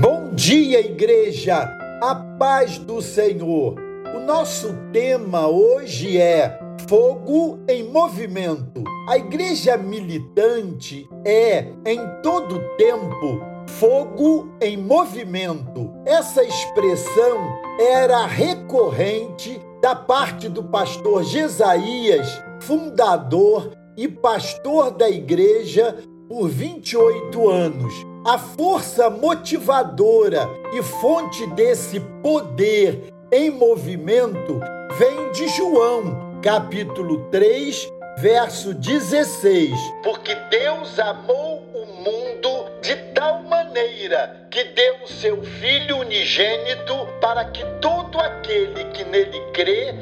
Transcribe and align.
Bom 0.00 0.30
dia, 0.32 0.78
igreja! 0.78 1.76
A 2.00 2.14
paz 2.14 2.78
do 2.78 3.02
Senhor! 3.02 3.74
O 4.14 4.20
nosso 4.20 4.72
tema 4.92 5.48
hoje 5.48 6.16
é 6.16 6.56
Fogo 6.88 7.58
em 7.68 7.82
Movimento. 7.82 8.84
A 9.08 9.18
igreja 9.18 9.76
militante 9.76 11.08
é, 11.24 11.66
em 11.84 11.98
todo 12.22 12.62
tempo, 12.76 13.42
fogo 13.66 14.48
em 14.60 14.76
movimento. 14.76 15.92
Essa 16.06 16.44
expressão 16.44 17.58
era 17.80 18.24
recorrente 18.24 19.60
da 19.82 19.96
parte 19.96 20.48
do 20.48 20.62
pastor 20.62 21.24
Jesaías, 21.24 22.40
fundador 22.60 23.72
e 23.96 24.06
pastor 24.06 24.92
da 24.92 25.10
igreja 25.10 25.96
por 26.28 26.48
28 26.48 27.50
anos. 27.50 28.06
A 28.24 28.36
força 28.36 29.08
motivadora 29.08 30.48
e 30.72 30.82
fonte 30.82 31.46
desse 31.48 32.00
poder 32.22 33.12
em 33.30 33.48
movimento 33.48 34.60
vem 34.98 35.30
de 35.32 35.48
João, 35.48 36.40
capítulo 36.42 37.26
3, 37.30 37.88
verso 38.18 38.74
16. 38.74 39.70
Porque 40.02 40.34
Deus 40.50 40.98
amou 40.98 41.62
o 41.72 41.86
mundo 41.86 42.70
de 42.82 42.96
tal 43.14 43.42
maneira 43.44 44.48
que 44.50 44.64
deu 44.64 44.96
o 45.04 45.08
seu 45.08 45.42
Filho 45.42 45.98
unigênito 45.98 46.94
para 47.20 47.44
que 47.46 47.64
todo 47.80 48.18
aquele 48.18 48.84
que 48.86 49.04
nele 49.04 49.40
crê 49.52 49.94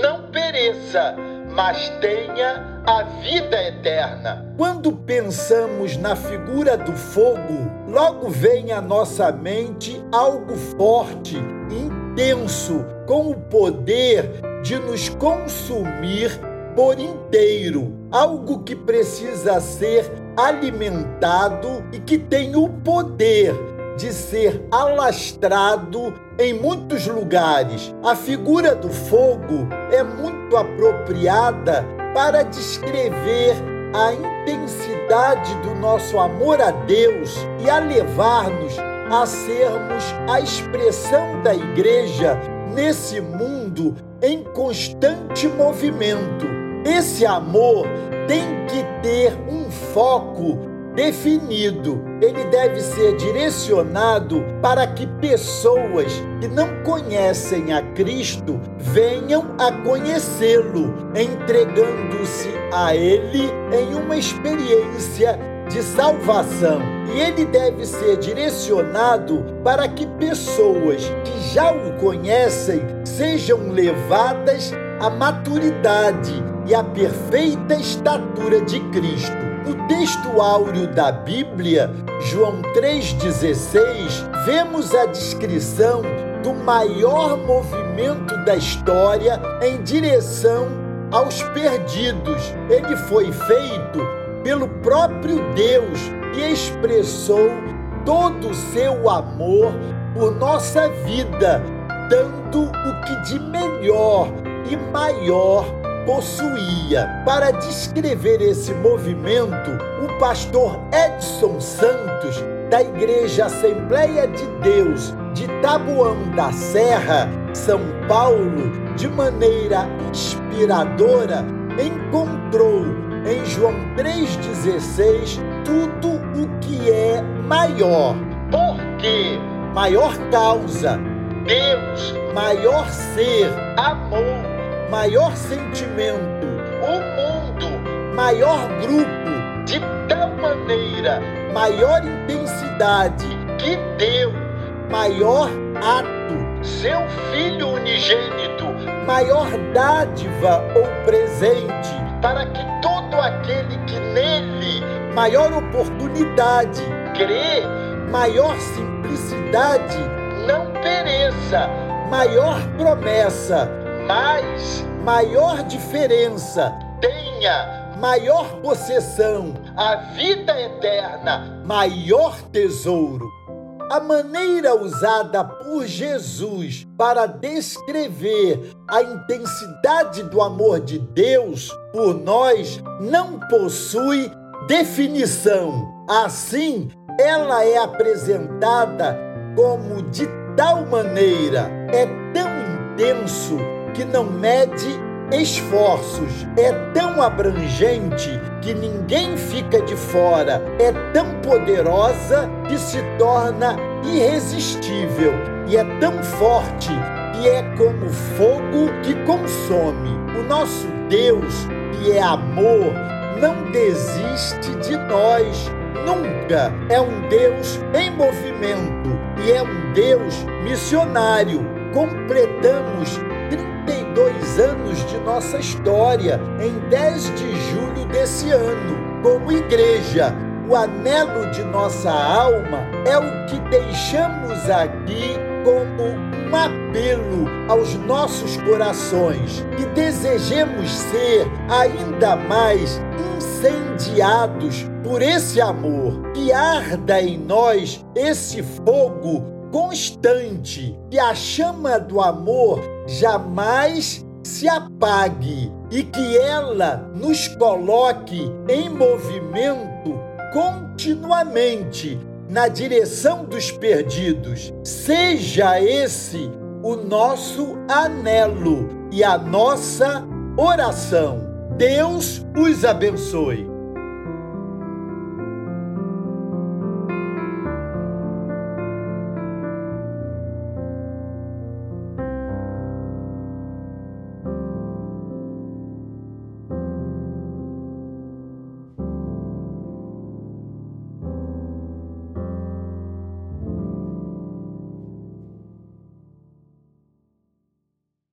não 0.00 0.30
pereça, 0.30 1.16
mas 1.54 1.88
tenha 2.00 2.82
a 2.84 3.02
vida 3.20 3.62
eterna. 3.68 4.52
Quando 4.56 4.92
pensamos 4.92 5.96
na 5.96 6.16
figura 6.16 6.76
do 6.76 6.92
fogo, 6.92 7.70
logo 7.88 8.28
vem 8.28 8.72
à 8.72 8.80
nossa 8.80 9.30
mente 9.30 10.02
algo 10.12 10.56
forte, 10.76 11.36
intenso, 11.70 12.84
com 13.06 13.30
o 13.30 13.34
poder 13.34 14.40
de 14.62 14.78
nos 14.78 15.08
consumir 15.08 16.30
por 16.74 16.98
inteiro, 16.98 17.92
algo 18.10 18.62
que 18.62 18.74
precisa 18.74 19.60
ser 19.60 20.10
alimentado 20.36 21.84
e 21.92 21.98
que 21.98 22.16
tem 22.16 22.56
o 22.56 22.68
poder 22.68 23.54
de 23.96 24.12
ser 24.12 24.66
alastrado 24.70 26.14
em 26.38 26.54
muitos 26.54 27.06
lugares. 27.06 27.94
A 28.02 28.14
figura 28.14 28.74
do 28.74 28.88
fogo 28.88 29.68
é 29.90 30.02
muito 30.02 30.56
apropriada 30.56 31.84
para 32.14 32.42
descrever 32.42 33.56
a 33.94 34.12
intensidade 34.12 35.54
do 35.56 35.74
nosso 35.74 36.18
amor 36.18 36.60
a 36.60 36.70
Deus 36.70 37.36
e 37.64 37.68
a 37.68 37.78
levar-nos 37.78 38.76
a 39.10 39.26
sermos 39.26 40.04
a 40.28 40.40
expressão 40.40 41.42
da 41.42 41.54
igreja 41.54 42.38
nesse 42.74 43.20
mundo 43.20 43.94
em 44.22 44.42
constante 44.42 45.46
movimento. 45.48 46.46
Esse 46.84 47.26
amor 47.26 47.86
tem 48.26 48.66
que 48.66 48.82
ter 49.02 49.36
um 49.48 49.70
foco 49.70 50.71
definido. 50.94 52.02
Ele 52.20 52.44
deve 52.44 52.80
ser 52.80 53.16
direcionado 53.16 54.44
para 54.60 54.86
que 54.86 55.06
pessoas 55.20 56.12
que 56.40 56.48
não 56.48 56.82
conhecem 56.82 57.72
a 57.72 57.82
Cristo 57.92 58.60
venham 58.78 59.54
a 59.58 59.72
conhecê-lo, 59.72 60.94
entregando-se 61.14 62.50
a 62.72 62.94
Ele 62.94 63.50
em 63.72 63.94
uma 63.94 64.16
experiência 64.16 65.38
de 65.68 65.82
salvação. 65.82 66.80
E 67.14 67.20
ele 67.20 67.44
deve 67.44 67.84
ser 67.84 68.16
direcionado 68.18 69.44
para 69.64 69.88
que 69.88 70.06
pessoas 70.06 71.04
que 71.24 71.54
já 71.54 71.72
o 71.72 71.92
conhecem 71.98 72.82
sejam 73.04 73.70
levadas 73.70 74.72
à 75.00 75.10
maturidade 75.10 76.32
e 76.66 76.74
à 76.74 76.82
perfeita 76.84 77.74
estatura 77.74 78.60
de 78.62 78.80
Cristo. 78.90 79.41
No 79.64 79.86
texto 79.86 80.40
áureo 80.40 80.88
da 80.88 81.12
Bíblia, 81.12 81.88
João 82.22 82.60
3,16, 82.74 84.44
vemos 84.44 84.92
a 84.92 85.06
descrição 85.06 86.02
do 86.42 86.52
maior 86.52 87.36
movimento 87.38 88.36
da 88.44 88.56
história 88.56 89.40
em 89.62 89.80
direção 89.82 90.66
aos 91.12 91.40
perdidos. 91.54 92.52
Ele 92.68 92.96
foi 93.08 93.30
feito 93.30 94.00
pelo 94.42 94.66
próprio 94.66 95.36
Deus 95.54 96.00
e 96.36 96.52
expressou 96.52 97.48
todo 98.04 98.48
o 98.48 98.54
seu 98.54 99.08
amor 99.08 99.72
por 100.12 100.34
nossa 100.34 100.88
vida, 100.88 101.62
dando 102.10 102.64
o 102.64 103.00
que 103.02 103.32
de 103.32 103.38
melhor 103.38 104.26
e 104.68 104.76
maior 104.76 105.81
possuía. 106.04 107.22
Para 107.24 107.50
descrever 107.50 108.40
esse 108.40 108.72
movimento, 108.74 109.70
o 110.02 110.18
pastor 110.18 110.78
Edson 110.92 111.60
Santos, 111.60 112.42
da 112.70 112.82
Igreja 112.82 113.46
Assembleia 113.46 114.26
de 114.28 114.46
Deus 114.62 115.14
de 115.34 115.46
Tabuão 115.60 116.16
da 116.34 116.52
Serra, 116.52 117.28
São 117.52 117.80
Paulo, 118.08 118.94
de 118.96 119.08
maneira 119.08 119.86
inspiradora, 120.10 121.44
encontrou 121.78 122.84
em 123.26 123.44
João 123.44 123.74
3,16 123.96 125.38
tudo 125.64 126.16
o 126.40 126.58
que 126.60 126.90
é 126.90 127.22
maior. 127.46 128.14
Por 128.50 128.76
quê? 128.98 129.38
Maior 129.74 130.16
causa, 130.30 130.98
Deus, 131.46 132.14
maior 132.34 132.88
ser, 132.90 133.50
amor 133.76 134.51
maior 134.92 135.34
sentimento, 135.34 136.46
o 136.82 137.00
mundo, 137.16 138.14
maior 138.14 138.68
grupo, 138.82 139.64
de 139.64 139.80
tal 140.06 140.28
maneira, 140.36 141.18
maior 141.54 142.04
intensidade, 142.04 143.26
que 143.56 143.74
deu 143.96 144.30
maior 144.90 145.48
ato, 145.76 146.62
seu 146.62 147.00
Filho 147.30 147.68
unigênito, 147.68 148.66
maior 149.06 149.48
dádiva 149.72 150.62
ou 150.76 150.86
presente, 151.06 151.88
para 152.20 152.44
que 152.44 152.62
todo 152.82 153.18
aquele 153.18 153.78
que 153.86 153.98
nele, 153.98 154.82
maior 155.14 155.54
oportunidade, 155.54 156.82
crê, 157.14 157.62
maior 158.10 158.54
simplicidade, 158.60 159.96
não 160.46 160.66
pereça, 160.82 161.66
maior 162.10 162.60
promessa, 162.76 163.81
maior 165.04 165.64
diferença, 165.64 166.72
tenha 167.00 167.92
maior 167.98 168.60
possessão, 168.60 169.54
a 169.76 169.96
vida 170.14 170.58
eterna, 170.60 171.62
maior 171.64 172.40
tesouro. 172.52 173.28
A 173.90 174.00
maneira 174.00 174.74
usada 174.74 175.44
por 175.44 175.86
Jesus 175.86 176.86
para 176.96 177.26
descrever 177.26 178.72
a 178.88 179.02
intensidade 179.02 180.22
do 180.22 180.40
amor 180.40 180.80
de 180.80 180.98
Deus 180.98 181.70
por 181.92 182.14
nós 182.14 182.82
não 183.00 183.38
possui 183.40 184.32
definição. 184.66 185.92
Assim, 186.08 186.90
ela 187.20 187.64
é 187.64 187.76
apresentada 187.76 189.18
como 189.54 190.02
de 190.10 190.26
tal 190.56 190.86
maneira, 190.86 191.70
é 191.92 192.06
tão 192.32 192.48
intenso 192.94 193.58
que 193.94 194.04
não 194.04 194.24
mede 194.24 195.00
esforços, 195.32 196.46
é 196.56 196.72
tão 196.92 197.22
abrangente 197.22 198.40
que 198.60 198.74
ninguém 198.74 199.36
fica 199.36 199.80
de 199.82 199.96
fora, 199.96 200.62
é 200.78 200.92
tão 201.12 201.40
poderosa 201.40 202.48
que 202.68 202.78
se 202.78 202.98
torna 203.18 203.76
irresistível 204.04 205.32
e 205.66 205.76
é 205.76 205.84
tão 205.98 206.22
forte 206.22 206.90
que 207.34 207.48
é 207.48 207.62
como 207.76 208.08
fogo 208.08 208.90
que 209.02 209.14
consome. 209.24 210.10
O 210.38 210.42
nosso 210.44 210.86
Deus, 211.08 211.66
que 211.92 212.12
é 212.12 212.22
amor, 212.22 212.92
não 213.40 213.70
desiste 213.70 214.74
de 214.82 214.96
nós. 214.96 215.70
Nunca 216.06 216.72
é 216.88 217.00
um 217.00 217.28
Deus 217.28 217.78
em 217.94 218.10
movimento 218.10 219.10
e 219.44 219.52
é 219.52 219.62
um 219.62 219.92
Deus 219.92 220.44
missionário. 220.64 221.64
Completamos 221.92 223.20
32 224.52 224.58
anos 224.58 225.06
de 225.10 225.18
nossa 225.18 225.58
história, 225.58 226.40
em 226.60 226.88
10 226.88 227.34
de 227.34 227.70
julho 227.70 228.04
desse 228.06 228.50
ano. 228.50 229.22
Como 229.22 229.52
igreja, 229.52 230.34
o 230.68 230.74
anelo 230.76 231.50
de 231.52 231.62
nossa 231.64 232.10
alma 232.10 232.78
é 233.06 233.16
o 233.16 233.46
que 233.46 233.58
deixamos 233.70 234.68
aqui 234.68 235.36
como 235.64 236.02
um 236.02 236.54
apelo 236.54 237.46
aos 237.68 237.94
nossos 237.94 238.56
corações, 238.58 239.64
que 239.76 239.86
desejemos 239.86 240.90
ser 240.90 241.46
ainda 241.70 242.36
mais 242.36 243.00
incendiados 243.36 244.86
por 245.02 245.22
esse 245.22 245.60
amor, 245.60 246.32
que 246.32 246.52
arda 246.52 247.20
em 247.20 247.38
nós 247.38 248.04
esse 248.14 248.62
fogo 248.62 249.44
constante, 249.70 250.98
que 251.10 251.18
a 251.18 251.34
chama 251.34 251.98
do 251.98 252.20
amor 252.20 252.80
jamais 253.06 254.24
se 254.52 254.68
apague 254.68 255.72
e 255.90 256.02
que 256.02 256.36
ela 256.36 257.10
nos 257.14 257.48
coloque 257.48 258.52
em 258.68 258.90
movimento 258.90 260.20
continuamente 260.52 262.20
na 262.50 262.68
direção 262.68 263.46
dos 263.46 263.70
perdidos. 263.70 264.72
Seja 264.84 265.80
esse 265.80 266.50
o 266.82 266.96
nosso 266.96 267.78
anelo 267.88 269.08
e 269.10 269.24
a 269.24 269.38
nossa 269.38 270.22
oração. 270.58 271.40
Deus 271.78 272.44
os 272.54 272.84
abençoe. 272.84 273.71